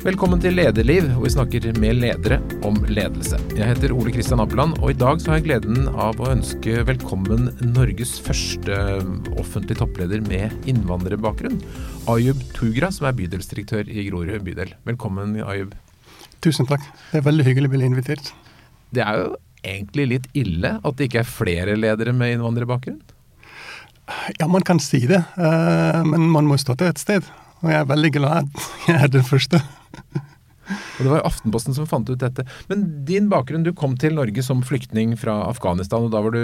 [0.00, 3.36] Velkommen til Lederliv, hvor vi snakker med ledere om ledelse.
[3.52, 6.78] Jeg heter Ole Kristian Appeland, og i dag så har jeg gleden av å ønske
[6.88, 8.78] velkommen Norges første
[9.36, 11.58] offentlige toppleder med innvandrerbakgrunn,
[12.08, 14.72] Ayub Tugra, som er bydelsdirektør i Grorud bydel.
[14.88, 15.76] Velkommen, Ayub.
[16.40, 16.88] Tusen takk.
[17.10, 18.32] Det er veldig hyggelig å bli invitert.
[18.96, 19.28] Det er jo
[19.60, 23.02] egentlig litt ille at det ikke er flere ledere med innvandrerbakgrunn?
[24.40, 27.28] Ja, man kan si det, eh, men man må stå til et sted.
[27.60, 28.50] Og jeg er veldig glad
[28.88, 29.60] jeg er den første.
[30.70, 32.44] Og Det var Aftenposten som fant ut dette.
[32.70, 36.42] Men din bakgrunn, du kom til Norge som flyktning fra Afghanistan, og da var du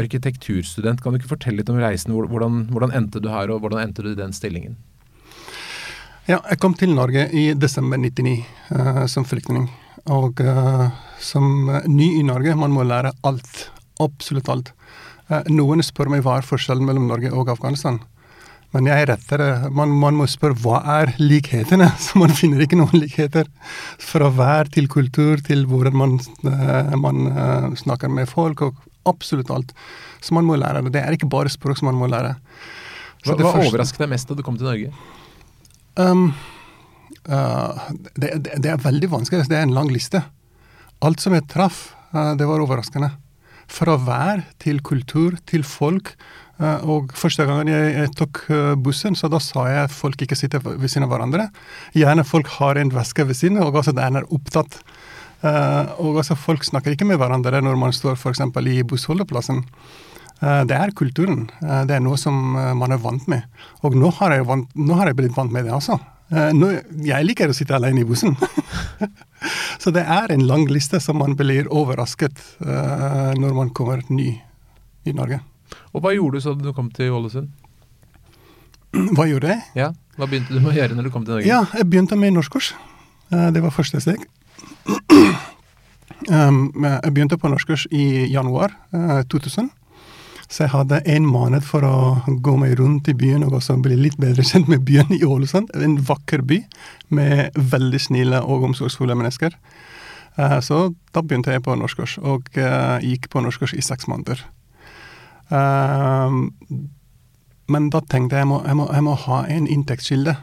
[0.00, 1.02] arkitekturstudent.
[1.02, 2.14] Kan du ikke fortelle litt om reisen?
[2.14, 4.78] Hvordan, hvordan endte du her, og hvordan endte du i den stillingen?
[6.26, 8.40] Ja, jeg kom til Norge i desember 99
[8.74, 9.68] uh, som flyktning.
[10.10, 10.88] Og uh,
[11.22, 13.68] som ny i Norge, man må lære alt.
[14.02, 14.72] Absolutt alt.
[15.30, 18.00] Uh, noen spør meg hva er forskjellen mellom Norge og Afghanistan.
[18.76, 19.46] Men jeg er rettere.
[19.72, 21.88] Man, man, må spørre hva er likhetene?
[22.04, 23.48] Så man finner ikke noen likheter.
[24.02, 29.52] Fra vær til kultur til hvordan man, uh, man uh, snakker med folk, og absolutt
[29.54, 29.72] alt.
[30.20, 30.92] Så man må lære det.
[30.98, 32.34] Det er ikke bare språk som man må lære.
[33.24, 34.92] hva hva overrasket deg mest da du kom til Norge?
[35.96, 36.26] Um,
[37.30, 39.48] uh, det, det, det, er veldig vanskelig.
[39.48, 40.20] Det er en lang liste.
[41.06, 43.10] Alt som jeg traff, det var overraskende.
[43.66, 46.14] Fra vær til kultur til folk
[46.56, 50.38] Eh, og første gangen jeg, tok eh, bussen, så da sa jeg at folk ikke
[50.38, 51.50] sitter ved siden av hverandre.
[51.96, 54.80] Gjerne folk har en veske ved siden, og også den er opptatt.
[55.44, 58.40] Uh, og også folk snakker ikke med hverandre når man står f.eks.
[58.40, 59.60] i bussholdeplassen.
[60.40, 61.44] Det er kulturen.
[61.60, 63.44] Det er noe som man er vant med.
[63.84, 66.00] Og nå har jeg, vant, nå har jeg blitt vant med det, altså.
[66.26, 66.68] Nå,
[67.06, 68.34] jeg liker å sitte alene i bussen.
[69.82, 74.32] så det er en lang liste som man blir overrasket når man kommer ny
[75.06, 75.38] i Norge.
[75.94, 77.52] Og hva gjorde du så du kom til Ålesund?
[79.16, 79.62] Hva gjorde jeg?
[79.76, 81.48] Ja, Hva begynte du med å gjøre når du kom til Norge?
[81.48, 82.72] Ja, Jeg begynte med norskkurs.
[83.30, 84.24] Eh, det var første steg.
[86.32, 88.72] Um, jeg begynte på norskkurs i januar
[89.30, 89.68] 2000.
[90.46, 93.80] Eh, så jeg hadde en måned for å gå meg rundt i byen og også
[93.82, 95.70] bli litt bedre kjent med byen i Ålesund.
[95.74, 96.62] En vakker by
[97.08, 99.56] med veldig snille og omsorgsfulle mennesker.
[100.36, 102.50] Eh, så da begynte jeg på norskkurs, og
[103.02, 104.44] gikk på norskkurs i seks måneder.
[105.46, 106.26] Uh,
[107.70, 110.34] men da tenkte jeg må, jeg må, jeg må ha en inntektskilde,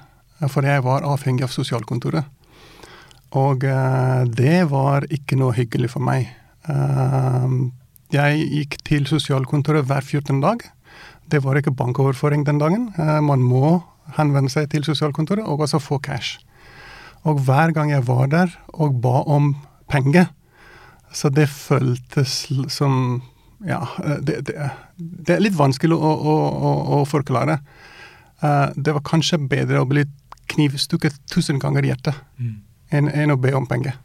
[0.47, 2.23] for jeg var avhengig av sosialkontoret.
[3.35, 3.65] Og
[4.37, 6.29] det var ikke noe hyggelig for meg.
[8.13, 10.37] Jeg gikk til sosialkontoret hver 14.
[10.43, 10.61] dag.
[11.31, 12.91] Det var ikke bankoverføring den dagen.
[12.93, 13.79] Uh, man må
[14.17, 16.37] henvende seg til sosialkontoret og også få cash.
[17.25, 19.55] Og hver gang jeg var der og ba om
[19.89, 20.27] penger,
[21.13, 23.23] så det føltes som
[23.65, 27.61] ja, eh, det, det, det, er litt vanskelig å, å, å, å forklare.
[28.43, 30.03] Uh, det var kanskje bedre å bli
[30.53, 32.57] knivstukket tusen ganger i hjertet mm.
[32.93, 33.95] enn, enn å be om penger.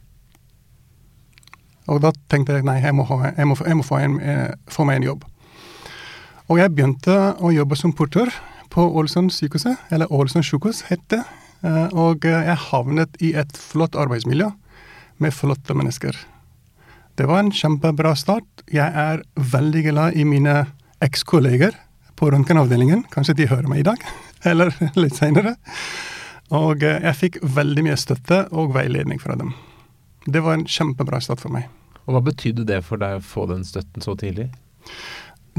[1.88, 4.54] Og da tenkte jeg nei, jeg må, ha, jeg må, jeg må få, en, eh,
[4.71, 5.26] få, meg en jobb.
[6.49, 8.32] Og jeg begynte å jobbe som portør
[8.72, 11.22] på Ålesund sykehuset, eller Ålesund sykehus het det.
[11.59, 14.47] Uh, og jeg havnet i et flott arbeidsmiljø
[15.19, 16.15] med flotte mennesker.
[17.19, 18.47] Det var en kjempebra start.
[18.71, 20.60] Jeg er veldig glad i mine
[21.03, 21.75] ekskolleger
[22.19, 23.09] på røntgenavdelingen.
[23.10, 24.04] Kanskje de hører meg i dag,
[24.50, 25.56] eller litt seinere.
[26.54, 29.50] Og eh, jeg fikk veldig mye støtte og veiledning fra dem.
[30.28, 31.66] Det var en kjempebra start for meg.
[32.09, 34.49] Og Hva betydde det for deg å få den støtten så tidlig?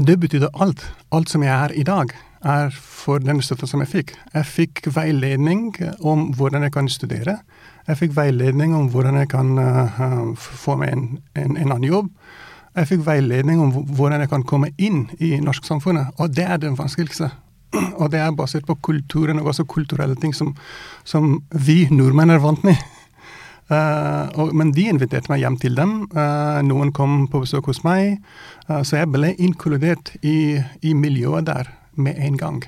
[0.00, 0.82] Det betydde alt.
[1.14, 2.10] Alt som jeg er i dag,
[2.42, 4.14] er for den støtten som jeg fikk.
[4.34, 5.68] Jeg fikk veiledning
[6.00, 7.36] om hvordan jeg kan studere.
[7.86, 11.04] Jeg fikk veiledning om hvordan jeg kan uh, få meg en,
[11.36, 12.10] en, en, annen jobb.
[12.74, 16.74] Jeg fikk veiledning om hvordan jeg kan komme inn i norsksamfunnet, og det er det
[16.78, 17.30] vanskeligste.
[18.02, 20.56] Og det er basert på kulturen og også kulturelle ting som,
[21.06, 22.80] som vi nordmenn er vant med.
[23.70, 25.92] Uh, og, men de inviterte meg hjem til dem.
[26.10, 28.18] Uh, noen kom på besøk hos meg.
[28.66, 32.58] Uh, så jeg ble inkludert i, i, miljøet der med en gang.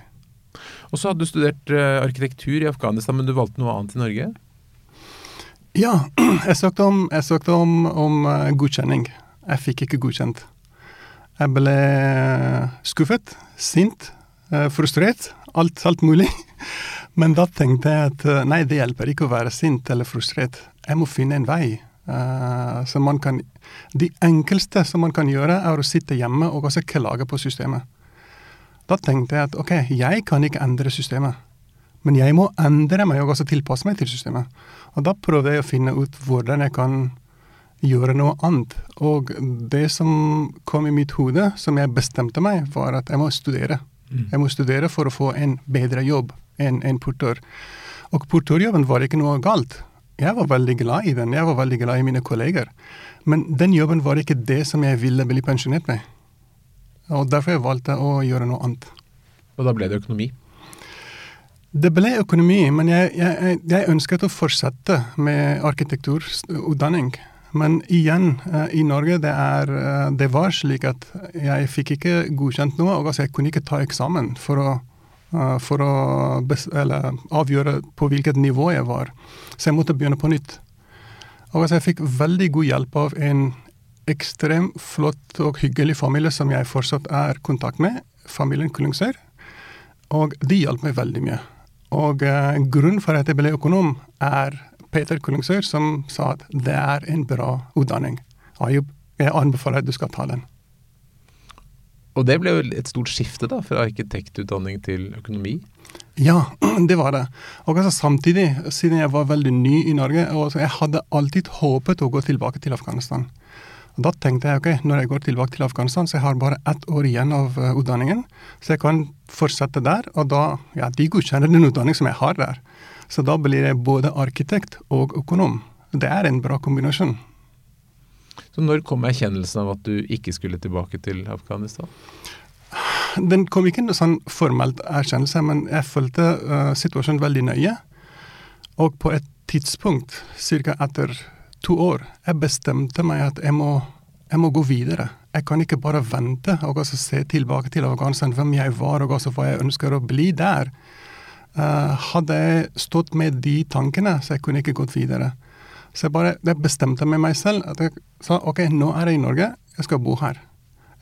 [0.92, 4.26] Og så hadde du studert arkitektur i Afghanistan, men du valgte noe annet i Norge?
[5.78, 5.94] Ja,
[6.49, 8.26] jeg søkte om, jeg søkte om, om
[8.60, 9.06] godkjenning.
[9.49, 10.44] Jeg fikk ikke godkjent.
[11.40, 11.78] Jeg ble
[12.87, 14.12] skuffet, sint,
[14.76, 15.32] frustrert.
[15.56, 16.28] Alt, alt mulig.
[17.14, 20.61] Men da tenkte jeg at uh, nei, det hjelper ikke å være sint eller frustrert.
[20.87, 21.81] Jeg må finne en vei.
[22.87, 23.37] så man kan
[23.94, 27.87] De enkleste som man kan gjøre, er å sitte hjemme og også klage på systemet.
[28.91, 31.38] Da tenkte jeg at ok, jeg kan ikke endre systemet.
[32.03, 34.50] Men jeg må endre meg og også tilpasse meg til systemet.
[34.97, 36.97] Og da prøvde jeg å finne ut hvordan jeg kan
[37.82, 38.75] gjøre noe annet.
[39.03, 39.31] Og
[39.70, 43.81] det som kom i mitt hode, som jeg bestemte meg, var at jeg må studere.
[44.12, 44.26] Mm.
[44.31, 47.41] Jeg må studere for å få en bedre jobb enn en portør.
[48.12, 49.82] Og portørjobben var ikke noe galt.
[50.20, 51.32] jeg var veldig glad i den.
[51.32, 52.69] Jeg var veldig glad i mine kolleger.
[53.25, 56.00] Men den jobben var ikke det som jeg ville bli pensjonert med.
[57.11, 58.87] Og derfor jeg valgte å gjøre noe annet.
[59.59, 60.31] Og da ble det økonomi?
[61.73, 67.14] Det ble økonomi, men jeg, jeg, jeg ønsket å fortsette med arkitekturutdanning.
[67.52, 71.04] Men igjen, eh, i Norge det, er, eh, det var slik at
[71.37, 72.96] jeg fikk ikke godkjent noe.
[72.96, 74.70] og altså Jeg kunne ikke ta eksamen for å,
[75.37, 75.93] eh, for å
[76.40, 79.12] avgjøre på hvilket nivå jeg var.
[79.56, 80.58] Så jeg måtte begynne på nytt.
[81.52, 83.54] Og altså Jeg fikk veldig god hjelp av en
[84.08, 89.12] ekstremt flott og hyggelig familie som jeg fortsatt er i kontakt med, familien Kullingser.
[90.10, 91.38] Og de hjalp meg veldig mye.
[91.93, 92.19] Og
[92.72, 94.56] grunnen for at jeg ble økonom, er
[94.92, 98.18] Peter Kullungsøyr som sa at det er en bra utdanning.
[98.62, 100.44] Ayub, jeg anbefaler at du skal ta den.
[102.12, 105.56] Og det ble jo et stort skifte da, fra arkitektutdanning til økonomi?
[106.20, 106.52] Ja,
[106.88, 107.26] det var det.
[107.64, 111.48] Og altså samtidig, siden jeg var veldig ny i Norge, og altså, jeg hadde alltid
[111.62, 113.30] håpet å gå tilbake til Afghanistan.
[113.96, 116.60] Og Da tenkte jeg ok, når jeg går tilbake til Afghanistan, så jeg har bare
[116.68, 118.22] ett år igjen av uh, utdanningen,
[118.60, 120.08] så jeg kan fortsette der.
[120.16, 120.44] Og da,
[120.76, 122.60] ja, de godkjenner den utdanningen som jeg har der.
[123.12, 125.61] Så da blir jeg både arkitekt og økonom.
[125.93, 127.19] Det er en bra kombinasjon.
[128.55, 131.91] Så når kom erkjennelsen av at du ikke skulle tilbake til Afghanistan?
[133.20, 137.75] Den kom ikke en sånn formelt erkjennelse, men jeg fulgte uh, situasjonen veldig nøye.
[138.81, 140.79] Og på et tidspunkt, ca.
[140.81, 141.12] etter
[141.64, 143.75] to år, jeg bestemte meg at jeg må,
[144.32, 145.11] jeg må gå videre.
[145.37, 149.12] Jeg kan ikke bare vente og altså se tilbake til Afghanistan, hvem jeg var og
[149.19, 150.73] altså hva jeg ønsker å bli der.
[151.52, 155.34] Uh, hadde jeg stått med de tankene, så jeg kunne ikke gått videre.
[155.93, 157.93] Så jeg bare jeg bestemte med meg selv at jeg
[158.25, 160.40] sa ok, nå er jeg i Norge, jeg skal bo her.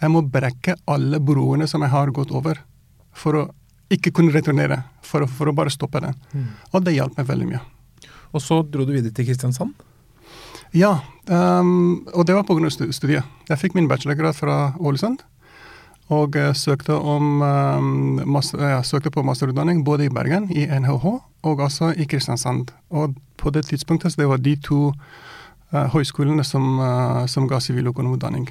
[0.00, 2.58] Jeg må brekke alle broene som jeg har gått over,
[3.12, 3.44] for å
[3.92, 4.80] ikke kunne returnere.
[5.06, 6.12] For å, for å bare stoppe det.
[6.32, 6.48] Mm.
[6.72, 7.62] Og det hjalp meg veldig mye.
[8.30, 9.74] Og så dro du videre til Kristiansand?
[10.76, 12.70] Ja, um, og det var pga.
[12.70, 13.26] studiet.
[13.48, 15.24] Jeg fikk min bachelorgrad fra Ålesund.
[16.10, 21.06] Og uh, søkte, om, um, master, uh, søkte på masterutdanning både i Bergen, i NHH,
[21.46, 22.72] og også i Kristiansand.
[22.90, 24.92] Og på det tidspunktet så det var de to
[25.70, 26.80] høyskolene som,
[27.30, 28.48] som ga siviløkonomutdanning.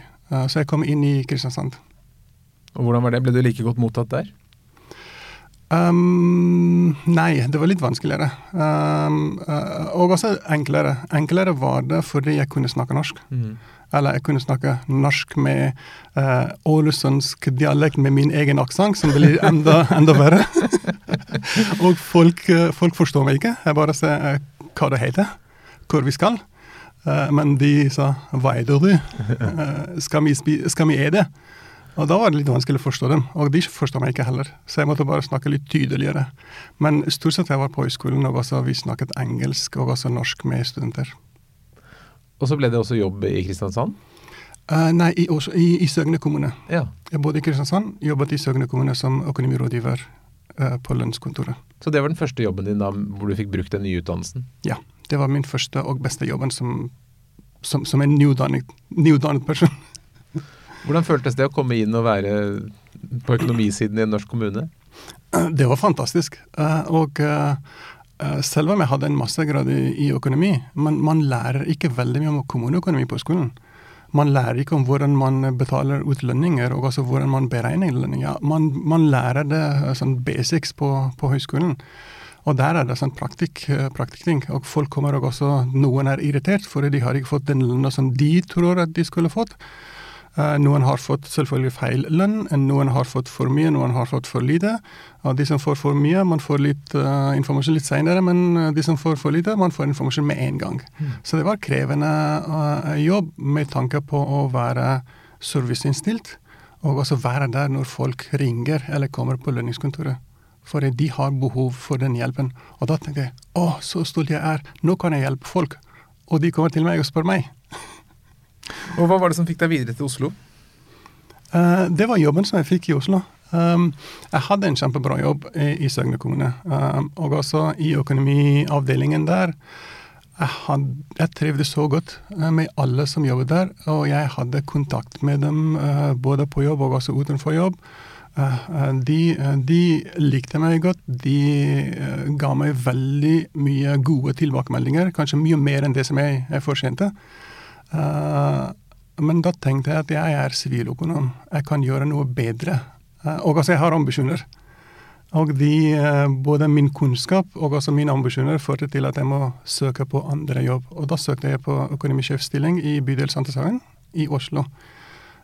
[0.48, 1.76] så jeg kom inn i Kristiansand.
[2.76, 3.20] Og Hvordan var det?
[3.24, 4.30] Ble du like godt mottatt der?
[5.70, 8.32] Um, nei, det var litt vanskeligere.
[8.58, 9.38] Um,
[9.94, 10.96] og også enklere.
[11.14, 13.22] Enklere var det fordi jeg kunne snakke norsk.
[13.30, 13.58] Mm.
[13.94, 15.78] Eller jeg kunne snakke norsk med
[16.18, 20.44] uh, ålesundsk dialekt med min egen aksent, som blir enda, enda verre.
[21.86, 23.56] og folk, uh, folk, forstår meg ikke.
[23.66, 25.36] Jeg bare ser uh, hva det heter,
[25.90, 26.40] hvor vi skal.
[27.32, 29.00] men de sa 'hva er det du'?
[30.06, 30.36] skal vi,
[30.68, 31.26] skal vi er det?
[32.00, 34.48] Og da var det litt vanskelig å forstå dem, og de forstår meg ikke heller.
[34.68, 36.28] Så jeg måtte bare snakke litt tydeligere.
[36.78, 40.46] Men stort sett jeg var på høyskolen, og også vi snakket engelsk og også norsk
[40.48, 41.12] med studenter.
[42.40, 43.96] Og så ble det også jobb i Kristiansand?
[44.70, 45.26] Uh, nei, i,
[45.58, 46.52] i, i, Søgne kommune.
[46.70, 46.86] Ja.
[47.10, 50.04] Jeg bodde i Kristiansand, jobbet i Søgne kommune som økonomirådgiver
[50.62, 51.58] uh, på lønnskontoret.
[51.84, 54.46] Så det var den første jobben din da, hvor du fikk brukt den nye utdannelsen?
[54.68, 54.78] Ja.
[55.10, 56.92] Det var min første og beste jobben som,
[57.66, 59.74] som, som en nyutdannet, person.
[60.86, 62.34] Hvordan føltes det å komme inn og være
[63.26, 64.68] på økonomisiden i en norsk kommune?
[65.30, 66.38] Det var fantastisk.
[66.58, 67.58] Eh, og eh, eh,
[68.44, 72.46] selv om jeg hadde en mastergrad i økonomi, men man lærer ikke veldig mye om
[72.52, 73.52] kommuneøkonomi på skolen.
[74.12, 78.40] Man lærer ikke om hvordan man betaler ut lønninger, og også hvordan man beregner lønninger.
[78.42, 79.62] Man, man lærer det
[80.00, 80.90] sånn basics på,
[81.20, 81.76] på høyskolen.
[82.50, 84.42] Og der er det sånn praktikk, praktikkting.
[84.56, 87.92] Og folk kommer og også Noen er irritert fordi de har ikke fått den lønna
[87.94, 89.54] som de tror at de skulle fått.
[90.38, 94.30] Eh, noen har fått selvfølgelig feil lønn, noen har fått for mye, noen har fått
[94.30, 94.76] for lite.
[95.36, 98.86] De som får for mye, man får litt uh, informasjon litt senere, men eh, de
[98.86, 100.78] som får for lite, man får informasjon med en gang.
[101.00, 101.10] Mm.
[101.28, 102.12] Så det var krevende
[102.46, 105.02] uh, jobb med tanke på å være
[105.44, 106.38] serviceinnstilt,
[106.86, 110.22] og også være der når folk ringer eller kommer på lønningskontoret.
[110.70, 112.54] For de har behov for den hjelpen.
[112.78, 115.80] Og da tenker jeg å, så stolt jeg er, nå kan jeg hjelpe folk.
[116.30, 117.50] Og de kommer til meg og spør meg.
[119.00, 120.32] Og Hva var det som fikk deg videre til Oslo?
[121.50, 123.24] Uh, det var jobben som jeg fikk i Oslo.
[123.50, 123.90] Um,
[124.30, 129.56] jeg hadde en kjempebra jobb i, i Søgne kommune, um, og også i økonomiavdelingen der.
[130.40, 130.86] Jeg, had,
[131.18, 135.42] jeg trivdes så godt uh, med alle som jobbet der, og jeg hadde kontakt med
[135.42, 137.82] dem uh, både på jobb og også utenfor jobb.
[139.04, 139.36] De,
[139.68, 139.80] de,
[140.22, 141.00] likte meg godt.
[141.04, 146.64] De ga meg veldig mye gode tilbakemeldinger, kanskje mye mer enn det som jeg, jeg
[146.64, 147.10] fortjente.
[147.94, 148.70] Uh,
[149.20, 151.32] men da tenkte jeg at jeg er siviløkonom.
[151.52, 152.80] Jeg kan gjøre noe bedre.
[153.26, 154.46] Uh, og altså, jeg har ambisjoner.
[155.38, 159.52] Og de, eh, både min kunnskap og også mine ambisjoner førte til at jeg må
[159.64, 160.88] søke på andre jobb.
[160.90, 163.78] Og da søkte jeg på økonomisjefstilling i bydel Sankthanshaugen
[164.14, 164.64] i Oslo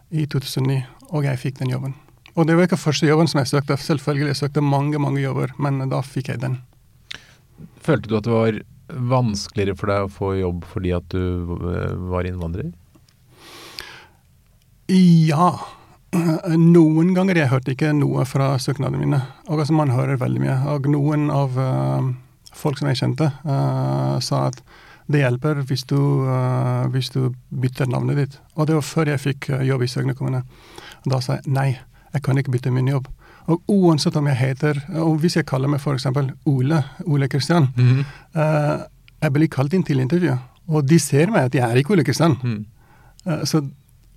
[0.10, 0.80] i 2009,
[1.12, 1.94] og jeg fikk den jobben.
[2.36, 4.34] Og det var ikke første jobben som jeg søkte, selvfølgelig.
[4.34, 6.58] Jeg søkte mange, mange jobber, men da fikk jeg den.
[7.80, 8.58] Følte du at det var
[8.90, 12.72] vanskeligere for deg å få jobb fordi at du eh, var innvandrer?
[14.92, 15.56] Ja.
[16.56, 19.22] Noen ganger jeg hørte ikke noe fra søknadene mine.
[19.50, 20.58] Og altså Man hører veldig mye.
[20.72, 22.06] Og noen av uh,
[22.56, 24.62] folk som jeg kjente, uh, sa at
[25.12, 28.40] det hjelper hvis du, uh, hvis du, bytter navnet ditt.
[28.56, 30.46] Og det var før jeg fikk jobb i Søgne kommune.
[31.06, 31.70] Da sa jeg nei,
[32.14, 33.10] jeg kan ikke bytte min jobb.
[33.46, 36.08] Og uansett om jeg heter Og hvis jeg kaller meg f.eks.
[36.50, 38.86] Ole, Ole Kristian, mm -hmm.
[39.22, 40.38] jeg blir kalt inn til intervju.
[40.68, 42.38] Og de ser meg at jeg er ikke Ole Kristian.
[42.44, 42.66] Mm.
[43.46, 43.62] så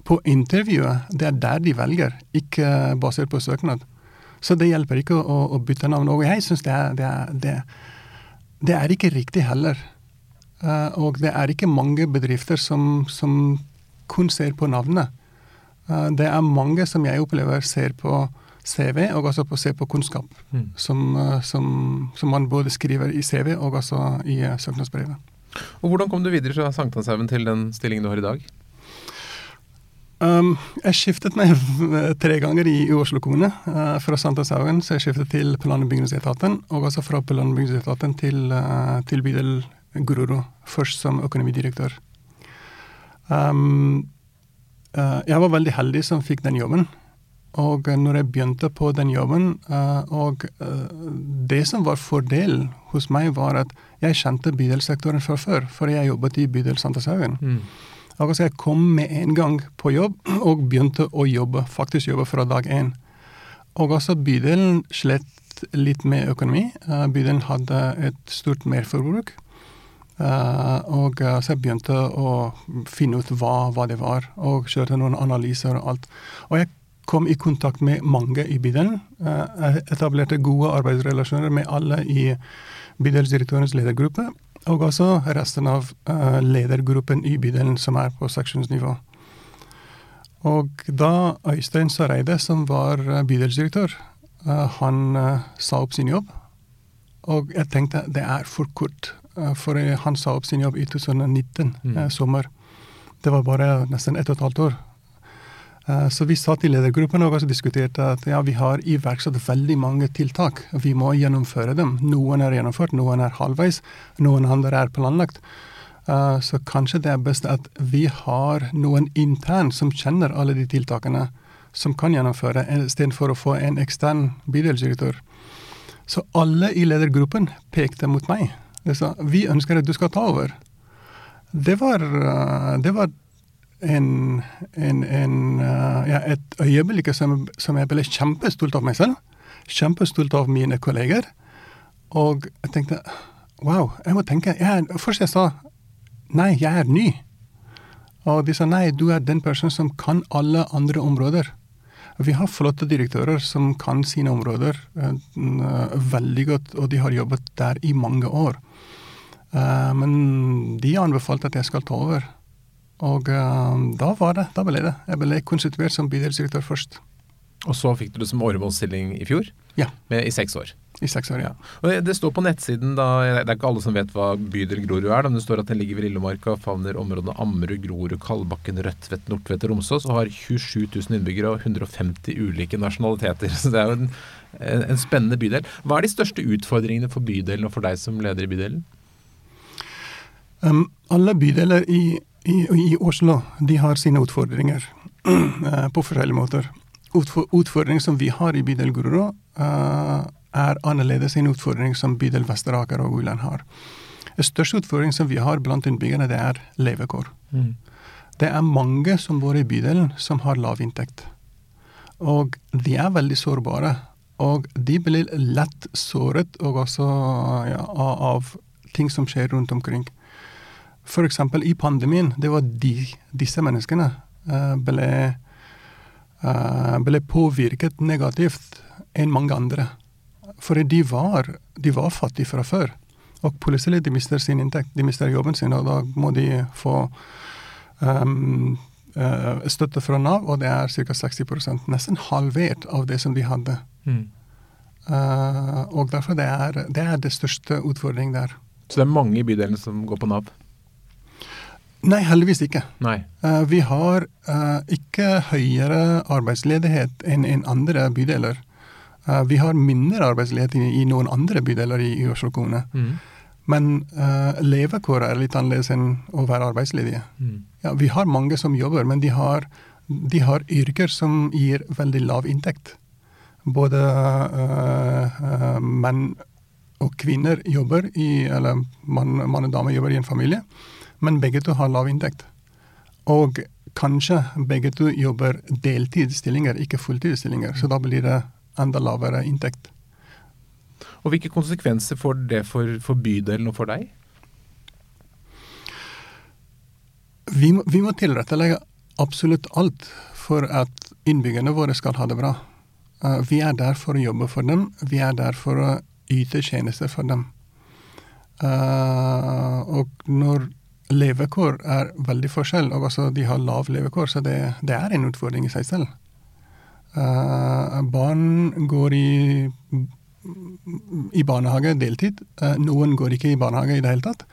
[0.08, 3.84] på intervjuet, det er der de velger, ikke basert på søknad.
[4.40, 6.08] Så det hjelper ikke å, å bytte navn.
[6.12, 7.10] Og jeg syns det, det,
[7.42, 7.54] det,
[8.62, 9.78] det, er ikke riktig heller.
[10.62, 13.58] Uh, og det er ikke mange bedrifter som, som
[14.10, 15.12] kun ser på navnet.
[15.90, 18.24] Uh, det er mange som jeg opplever ser på
[18.68, 20.28] CV, og også på, å se på kunnskap.
[20.52, 20.68] Mm.
[20.76, 21.66] Som, uh, som,
[22.18, 25.34] som, man både skriver i CV og også i søknadsbrevet.
[25.80, 28.48] Og Hvordan kom du videre fra Sankthanshaugen til den stillingen du har i dag?
[30.18, 31.52] Um, jeg skiftet meg
[32.22, 33.52] tre ganger i, i Oslo kommune.
[33.68, 37.58] Uh, fra Sankthanshaugen så jeg skiftet til plan- og bygningsetaten, og også fra plan- og
[37.58, 39.60] bygningsetaten til, uh, til bydel
[40.08, 41.94] Grorud, først som økonomidirektør.
[43.30, 44.08] Um,
[44.98, 46.88] uh, jeg var veldig heldig som fikk den jobben.
[47.56, 50.88] Og når jeg begynte på den jobben, uh, og uh,
[51.48, 56.10] det som var fordelen hos meg, var at jeg kjente bydelssektoren fra før, for jeg
[56.10, 57.38] jobbet i bydel Sankthanshaugen.
[57.40, 57.62] Mm.
[58.18, 62.44] Altså jeg kom med en gang på jobb og begynte å jobbe, faktisk jobbe fra
[62.44, 62.92] dag én.
[63.78, 65.26] Og også bydelen slet
[65.72, 66.68] litt med økonomi.
[66.86, 67.78] Bydelen hadde
[68.10, 69.32] et stort merforbruk.
[70.18, 72.50] Uh, og så jeg begynte å
[72.90, 76.08] finne ut hva, hva, det var, og kjørte noen analyser og alt.
[76.50, 76.70] Og jeg
[77.08, 79.00] kom i kontakt med mange i bydelen.
[79.18, 82.34] jeg etablerte gode arbeidsrelasjoner med alle i
[83.02, 84.26] bydelsdirektørens ledergruppe
[84.68, 88.96] og også resten av uh, ledergruppen i bydelen som er på seksjonsnivå.
[90.48, 93.96] Og da Øystein Søreide, som var bydelsdirektør,
[94.78, 95.16] han
[95.58, 96.28] sa opp sin jobb.
[97.22, 99.14] Og jeg tenkte det er for kort,
[99.58, 99.74] for
[100.04, 101.98] han sa opp sin jobb i 2019, mm.
[102.10, 102.46] sommer.
[103.24, 104.87] Det var bare nesten ett og et halvt år Eh,
[106.12, 110.60] så vi satt i ledergruppen og diskuterte at ja, vi har iverksatt veldig mange tiltak.
[110.84, 111.94] Vi må gjennomføre dem.
[112.04, 113.80] Noen er gjennomført, noen er halvveis,
[114.20, 115.40] noen andre er planlagt.
[116.08, 120.64] Uh, så kanskje det er best at vi har noen intern som kjenner alle de
[120.68, 121.26] tiltakene,
[121.72, 125.18] som kan gjennomføre, istedenfor å få en ekstern bydelsdirektør.
[126.08, 128.48] Så alle i ledergruppen pekte mot meg.
[128.88, 130.54] De sa vi ønsker at du skal ta over.
[131.52, 132.04] Det var,
[132.80, 133.12] det var
[133.80, 134.42] en,
[134.76, 139.18] en, en, uh, ja, et øyeblikk som, som, jeg ble kjempestolt av meg selv.
[139.68, 141.26] Kjempestolt av mine kolleger.
[142.16, 143.02] Og jeg tenkte
[143.62, 145.50] wow, jeg må tenke jeg, Først jeg sa
[146.34, 147.10] nei, jeg er ny.
[148.28, 151.52] Og de sa nei, du er den personen som kan alle andre områder.
[152.18, 155.12] Vi har flotte direktører som kan sine områder uh,
[156.12, 158.58] veldig godt, og de har jobbet der i mange år.
[159.54, 162.26] Uh, men de anbefalte at jeg skal ta over.
[163.04, 164.94] Og uh, da var det, da ble det.
[165.06, 166.98] Jeg ble konstituert som bydelsdirektør først.
[167.66, 169.48] Og så fikk du det som åremålsstilling i fjor?
[169.78, 169.88] Ja.
[170.10, 170.70] Med, I seks år?
[171.02, 171.50] I seks år, ja.
[171.82, 173.06] Og det, det, står på nettsiden, da,
[173.42, 175.78] det er ikke alle som vet hva bydel Grorud er, men det står at den
[175.78, 180.30] ligger ved Lillemarka og favner områdene Ammerud, Grorud, Kalbakken, Rødtvet, Nordtvet og Romsås, og har
[180.34, 183.54] 27 000 innbyggere og 150 ulike nasjonaliteter.
[183.60, 184.12] Så det er jo en,
[184.58, 185.66] en, en spennende bydel.
[185.82, 188.86] Hva er de største utfordringene for bydelen og for deg som leder i bydelen?
[190.66, 192.02] Um, alle bydeler i
[192.48, 194.84] i, i Oslo de har sine utfordringer
[195.28, 196.68] eh, på forskjellige måter.
[197.14, 203.00] Utfordringen som vi har i bydel Grorud, uh, er annerledes enn utfordring som bydel Vesteraker
[203.00, 203.64] og Uland har.
[204.36, 207.30] Den største utfordringen som vi har blant innbyggerne, det er levekår.
[207.52, 207.72] Mm.
[208.38, 211.24] Det er mange som bor i bydelen som har lav inntekt.
[212.20, 213.94] Og de er veldig sårbare.
[214.38, 217.08] Og de blir lett såret også,
[217.72, 218.54] ja, av
[218.94, 220.06] ting som skjer rundt omkring.
[221.08, 221.40] F.eks.
[221.64, 222.34] i pandemien.
[222.36, 222.94] Det var de,
[223.32, 224.10] disse menneskene
[224.50, 225.10] uh, ble,
[226.44, 228.82] uh, ble påvirket negativt
[229.16, 229.88] enn mange andre.
[230.60, 231.48] For de var,
[231.78, 232.92] de var fattige fra før.
[233.46, 237.04] Og plutselig de mister sin inntekt, de mister jobben sin, og da må de få
[238.02, 238.74] um,
[239.70, 241.14] støtte fra Nav, og det er ca.
[241.14, 243.78] 60% nesten halvert av det som de hadde.
[244.10, 244.24] Mm.
[245.08, 248.52] Uh, og derfor det er det er det største utfordringen der.
[248.88, 250.50] Så det er mange i bydelen som går på Nav?
[252.06, 252.84] Nei, heldigvis ikke.
[253.02, 253.18] Nei.
[253.42, 258.64] Uh, vi har uh, ikke høyere arbeidsledighet enn en andre bydeler.
[259.44, 262.86] vi har mindre arbeidsledighet i, i, noen andre bydeler i, i Oslo kommune.
[262.94, 263.18] Mm.
[263.68, 263.88] Men
[264.64, 267.20] levekåret er litt annerledes enn å være arbeidsledige.
[267.36, 267.58] Mm.
[267.84, 269.66] Ja, vi har mange som jobber, men de har,
[270.08, 272.94] de har yrker som gir veldig lav inntekt.
[273.68, 276.30] Både uh, menn
[276.98, 280.62] og kvinner jobber i Eller mann, mann og dame jobber i en familie,
[281.18, 282.44] men begge to har lav inntekt.
[283.28, 283.60] Og
[283.98, 287.74] kanskje begge to jobber deltidsstillinger, ikke fulltidsstillinger.
[287.76, 288.42] Så da blir det
[288.78, 289.90] enda lavere inntekt.
[291.24, 294.06] Og Hvilke konsekvenser får det for, for bydelen og for deg?
[297.48, 298.78] Vi må, vi må tilrettelegge
[299.18, 300.06] absolutt alt
[300.38, 302.54] for at innbyggerne våre skal ha det bra.
[303.24, 304.90] Uh, vi er der for å jobbe for dem.
[305.00, 305.92] Vi er der for å
[306.30, 307.48] yte tjenester for dem.
[308.62, 310.68] Uh, og når
[311.12, 315.28] levekår er veldig forskjell, og altså de har lav levekår, så det, det er en
[315.28, 316.10] utfordring i seg selv.
[317.16, 319.30] Uh, barn går i,
[321.32, 322.44] i barnehage deltid.
[322.78, 324.44] noen går ikke i barnehage i det hele tatt.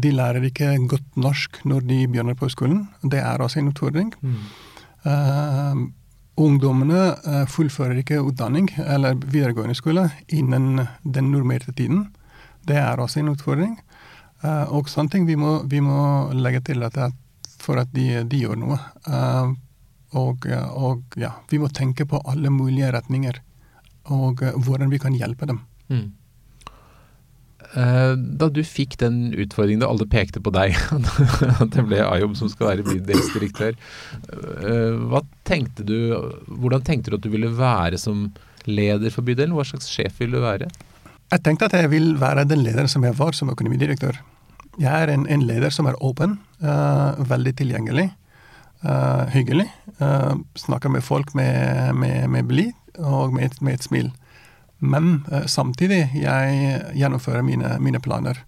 [0.00, 2.88] de lærer ikke godt norsk når de begynner på skolen.
[3.02, 4.14] Det er også en utfordring.
[4.20, 5.92] Mm.
[6.40, 12.06] Ungdommene fullfører ikke utdanning eller videregående skole innen den normerte tiden.
[12.66, 13.76] Det er også en utfordring.
[14.42, 17.10] Eh, og sånne ting vi må, vi må legge til rette
[17.60, 18.78] for at de, de, gjør noe.
[19.06, 19.52] Eh,
[20.20, 23.38] og, og ja, vi må tenke på alle mulige retninger
[24.10, 25.60] og hvordan vi kan hjelpe dem.
[25.90, 26.08] Mm.
[27.70, 30.74] Eh, da du fikk den utfordringen da alle pekte på deg,
[31.62, 33.76] at det ble Ayob som skal være bydelsdirektør,
[34.26, 35.96] eh, hva tenkte du,
[36.50, 38.28] hvordan tenkte du at du ville være som
[38.66, 39.54] leder for bydelen?
[39.54, 40.70] Hva slags sjef ville du være?
[41.30, 44.16] Jeg tenkte at jeg vil være den lederen som jeg var som økonomidirektør.
[44.82, 48.08] Jeg er en, en leder som er åpen, uh, veldig tilgjengelig,
[48.82, 49.68] uh, hyggelig.
[50.00, 54.10] Uh, snakker med folk med, med, med blid og med, med et smil.
[54.80, 58.38] Men samtidig jeg gjennomfører mine, mine, planer.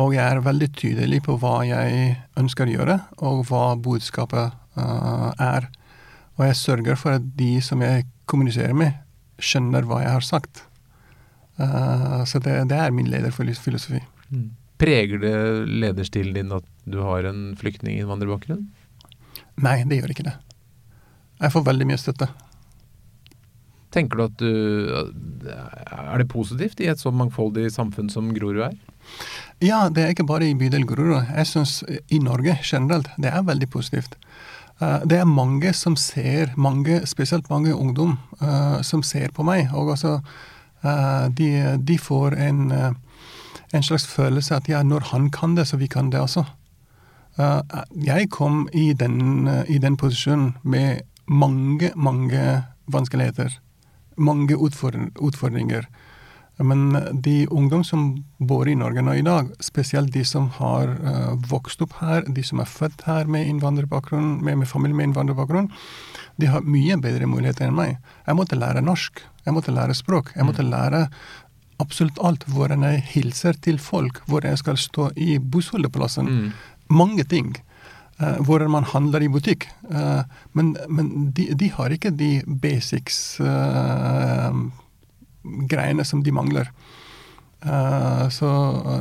[0.00, 5.68] Og jeg er veldig tydelig på hva jeg ønsker å gjøre, og hva budskapet er.
[6.40, 8.96] Og jeg sørger for at de som jeg kommuniserer med,
[9.36, 10.64] skjønner hva jeg har sagt.
[11.60, 14.00] Uh, så det, det, er min lederfilosofi.
[14.30, 14.48] Mm.
[14.82, 15.34] Preger det
[15.68, 18.64] lederstilen din at du har en flyktninginnvandrerbakgrunn?
[19.62, 20.38] Nei, det gjør ikke det.
[21.42, 22.30] Jeg får veldig mye støtte.
[23.92, 24.52] Tenker du at du
[25.52, 28.76] Er det positivt i et så mangfoldig samfunn som Grorud er?
[29.62, 31.28] Ja, det er ikke bare i bydel Grorud.
[31.28, 34.16] Jeg syns i Norge generelt det er veldig positivt.
[34.80, 39.68] Eh, det er mange som ser, mange, spesielt mange ungdom, uh, som ser på meg.
[39.74, 40.18] Og uh,
[41.38, 42.90] de, de, får en, uh,
[43.72, 46.44] en, slags følelse at ja, når han kan det, så vi kan det også.
[48.04, 53.62] jeg kom i den, i den posisjonen med mange, mange vanskeligheter
[54.16, 55.86] mange utfordringer.
[56.62, 56.92] Men
[57.24, 60.92] de ungdom som bor i Norge nå i dag, spesielt de som har
[61.48, 65.70] vokst opp her, de som er født her med innvandrerbakgrunn, med, med familie med innvandrerbakgrunn,
[66.40, 67.96] de har mye bedre muligheter enn meg.
[68.26, 70.70] Jeg måtte lære norsk, jeg måtte lære språk, jeg måtte mm.
[70.72, 71.02] lære
[71.82, 72.46] absolutt alt.
[72.50, 76.30] Hvordan jeg hilser til folk, hvor jeg skal stå i bussholdeplassen.
[76.30, 76.48] Mm.
[76.92, 77.54] Mange ting.
[78.20, 79.66] Uh, hvordan man handler i butikk.
[79.90, 84.52] Uh, men, men de, de, har ikke de basics uh,
[85.42, 86.70] greiene som de mangler.
[88.34, 88.48] så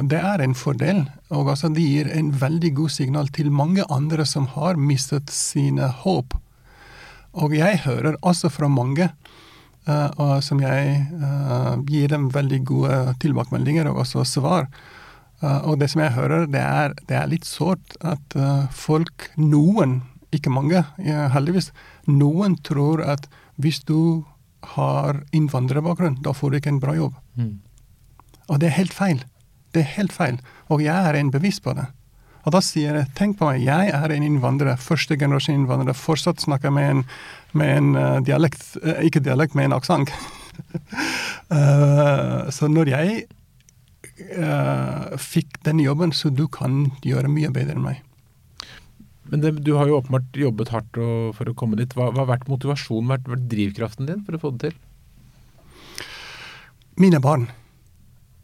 [0.05, 0.99] det er en fordel.
[1.33, 5.87] Og altså det gir en veldig god signal til mange andre som har mistet sine
[6.03, 6.35] håp.
[7.33, 9.11] Og jeg hører også fra mange
[10.45, 10.97] som jeg
[11.89, 14.67] gir dem veldig gode tilbakemeldinger og også svar
[15.41, 19.31] Uh, og det som jeg hører, det er, det er litt sårt at uh, folk,
[19.41, 21.71] noen, ikke mange, ja, heldigvis,
[22.05, 23.25] noen tror at
[23.61, 24.21] hvis du
[24.75, 27.17] har innvandrerbakgrunn, da får du ikke en bra jobb.
[27.41, 27.55] Mm.
[28.53, 29.23] Og det er helt feil.
[29.73, 30.37] Det er helt feil.
[30.69, 31.87] Og jeg er en bevis på det.
[32.41, 36.41] Og da sier jeg, tenk på meg, jeg er en innvandrer, første generasjon innvandrer, fortsatt
[36.41, 37.03] snakker med en,
[37.57, 38.63] med en uh, dialekt,
[39.05, 40.13] ikke dialekt, med en aksent.
[42.55, 43.19] så når jeg
[44.41, 48.01] uh, fikk den jobben, så du kan gjøre mye bedre enn meg.
[49.31, 51.93] Men det, du har jo åpenbart jobbet hardt og, for å komme dit.
[51.95, 54.79] Hva, hva har vært motivasjonen, hva har vært drivkraften din for å få det til?
[56.99, 57.47] Mine barn.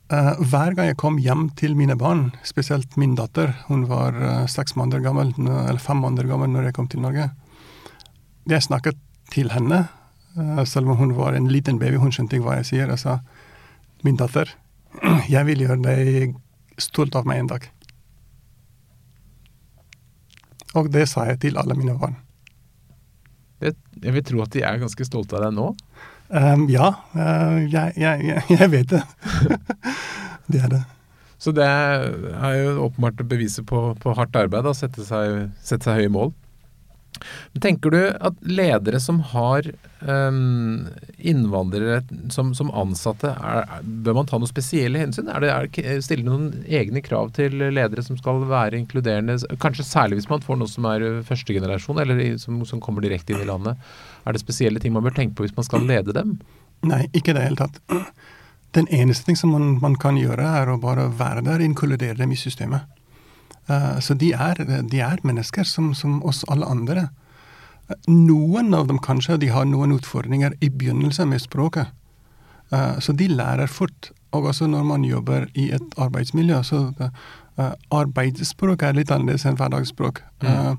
[0.07, 4.45] Uh, hver gang jeg kom hjem til mine barn, spesielt min datter, hun var uh,
[4.47, 7.29] seks måneder gammel, eller fem måneder gammel når jeg kom til Norge,
[8.47, 8.95] jeg snakket
[9.33, 9.87] til henne
[10.37, 12.91] Uh, selv om hun var en liten baby, hun skjønte ikke hva jeg sier.
[12.93, 13.17] Jeg sa
[14.05, 14.51] min datter,
[15.35, 16.35] jeg vil gjøre deg
[16.77, 17.65] stolt av meg en dag.
[20.77, 22.19] Og det sa jeg til alle mine barn.
[23.63, 25.71] Jeg vil tro at de er ganske stolte av deg nå?
[26.27, 29.03] Um, ja, uh, jeg, jeg, jeg, vet det.
[30.51, 30.83] det er det.
[31.37, 36.11] Så det er jo åpenbart beviset på, på hardt arbeid, å sette sette seg høye
[36.11, 36.33] mål.
[37.61, 39.65] Tenker du at ledere som har
[40.05, 40.87] um,
[41.17, 42.01] innvandrere
[42.33, 45.29] som, som ansatte, er, bør man ta noe spesielle hensyn?
[45.31, 49.39] Er det, er, stiller noen egne krav til ledere som skal være inkluderende?
[49.63, 53.45] Kanskje særlig hvis man får noe som er førstegenerasjon, eller som, som, kommer direkte inn
[53.45, 53.89] i landet.
[54.27, 56.37] Er det spesielle ting man bør tenke på hvis man skal lede dem?
[56.85, 57.79] Nei, ikke i det hele tatt.
[58.75, 62.33] Den eneste ting som man, man, kan gjøre, er å bare være der, inkludere dem
[62.35, 62.83] i systemet.
[63.69, 64.59] Uh, så de er,
[64.91, 67.07] de er mennesker som, som, oss alle andre.
[68.11, 71.89] Noen av dem kanskje de har noen utfordringer i begynnelsen med språket.
[72.73, 74.11] Uh, så de lærer fort.
[74.35, 79.57] Og også når man jobber i et arbeidsmiljø, så uh, arbeidsspråk er litt annerledes enn
[79.57, 80.21] hverdagsspråk.
[80.43, 80.77] Mm.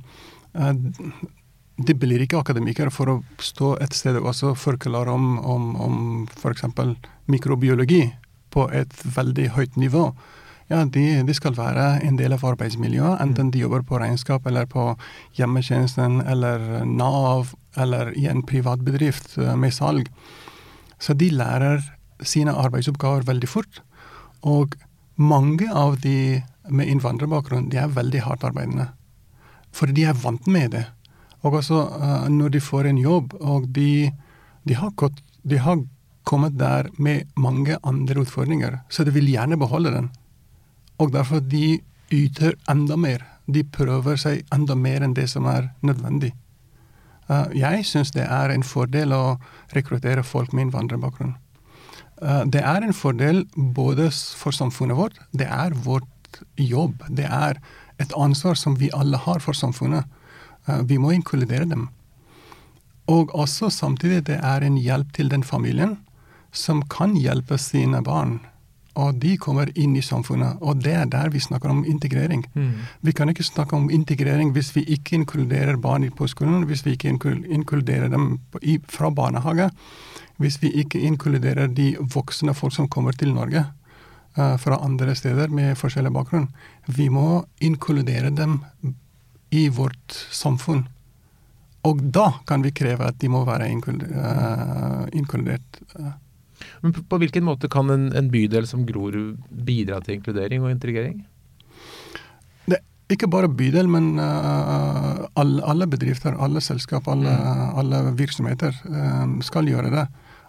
[1.79, 5.99] De blir ikke akademikere for å stå et sted og også forklare om, om, om
[6.35, 6.65] f.eks.
[7.31, 8.03] mikrobiologi
[8.51, 10.09] på et veldig høyt nivå
[10.69, 14.69] ja, de, de, skal være en del av arbeidsmiljøet, enten de jobber på regnskap eller
[14.69, 14.91] på
[15.39, 20.11] hjemmetjenesten eller Nav eller i en privat bedrift eh, med salg.
[21.01, 21.81] Så de lærer
[22.21, 23.81] sine arbeidsoppgaver veldig fort.
[24.45, 24.77] Og
[25.17, 28.91] mange av de med innvandrerbakgrunn de er veldig hardt arbeidende.
[29.73, 30.85] For de er vant med det.
[31.47, 34.11] Og også uh, når de får en jobb, og de,
[34.67, 35.83] de, har gått, de har
[36.29, 40.11] kommet der med mange andre utfordringer, så de vil gjerne beholde den.
[40.99, 41.79] Og derfor de
[42.13, 43.25] yter enda mer.
[43.47, 46.35] De prøver seg enda mer enn det som er nødvendig.
[47.29, 49.39] Uh, jeg syns det er en fordel å
[49.77, 51.37] rekruttere folk med innvandrerbakgrunn.
[52.19, 57.05] Uh, det er en fordel både for samfunnet vårt, det er vårt jobb.
[57.09, 57.61] Det er
[58.03, 60.09] et ansvar som vi alle har for samfunnet.
[60.69, 61.89] Uh, vi må inkludere dem.
[63.09, 65.97] Og også samtidig det er en hjelp til den familien
[66.53, 68.39] som kan hjelpe sine barn
[68.99, 70.59] og de kommer inn i samfunnet.
[70.59, 72.43] Og det er der vi snakker om integrering.
[72.55, 72.73] Mm.
[73.07, 76.97] Vi kan ikke snakke om integrering hvis vi ikke inkluderer barn på skolen, hvis vi
[76.97, 78.39] ikke inkluderer dem
[78.91, 79.71] fra barnehage,
[80.43, 83.65] hvis vi ikke inkluderer de voksne folk som kommer til Norge
[84.39, 86.49] uh, fra andre steder med forskjellig bakgrunn.
[86.87, 88.61] Vi må inkludere dem
[89.51, 90.85] i vårt samfunn.
[91.87, 94.11] Og da kan vi kreve at de må være inkludert.
[94.13, 96.17] Uh, inkludert uh.
[96.83, 101.21] Men på hvilken måte kan en, en bydel som Grorud bidra til inkludering og integrering?
[102.67, 102.81] Det,
[103.15, 107.63] ikke bare bydel, men uh, alle, alle, bedrifter, alle selskap, alle, mm.
[107.83, 110.09] alle virksomheter um, skal gjøre det.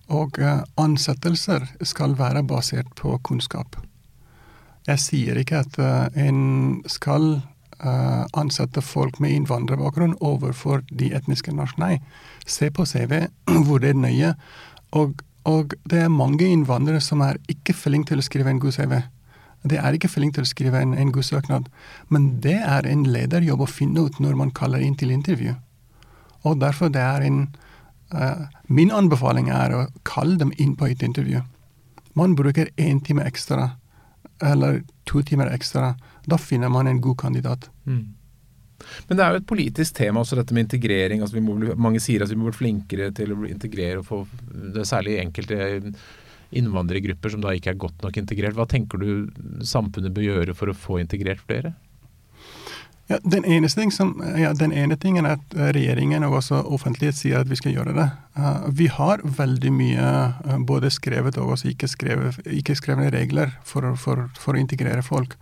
[0.10, 3.78] Og uh, ansettelser skal være basert på kunnskap.
[4.90, 5.76] Jeg sier ikke at
[6.18, 6.40] en
[6.90, 7.36] skal
[7.80, 11.80] ansette folk med innvandrerbakgrunn overfor de etniske norske.
[11.80, 12.02] Nei,
[12.44, 13.30] se på CV,
[13.66, 14.34] hvor det er nøye.
[15.00, 18.76] Og og det er mange innvandrere som er ikke flinke til å skrive en god
[18.76, 19.00] CV.
[19.70, 21.70] Det er ikke flinke til å skrive en, en god søknad.
[22.12, 25.56] Men det er en lederjobb å finne ut når man kaller inn til intervju.
[26.48, 27.42] Og derfor det er en
[28.16, 31.42] uh, Min anbefaling er å kalle dem inn på et intervju.
[32.16, 33.74] Man bruker én time ekstra,
[34.42, 35.96] eller to timer ekstra.
[36.30, 37.70] Da finner man en god kandidat.
[37.86, 38.16] Mm.
[39.10, 41.22] Men det er jo et politisk tema også, dette med integrering.
[41.22, 44.84] Altså bli, mange sier at vi må bli flinkere til å integrere og få det
[44.84, 45.92] er særlig enkelte
[46.56, 48.58] innvandrergrupper som da ikke er godt nok integrert.
[48.58, 49.30] Hva tenker du
[49.66, 51.76] samfunnet bør gjøre for å få integrert flere?
[53.10, 57.40] Ja, den, ting som, ja, den ene tingen er at regjeringen og også offentlighet sier
[57.42, 58.06] at vi skal gjøre det.
[58.38, 60.10] Uh, vi har veldig mye
[60.46, 65.02] uh, både skrevet og også ikke, skrevet, ikke skrevne regler for, for, for, å integrere
[65.06, 65.34] folk.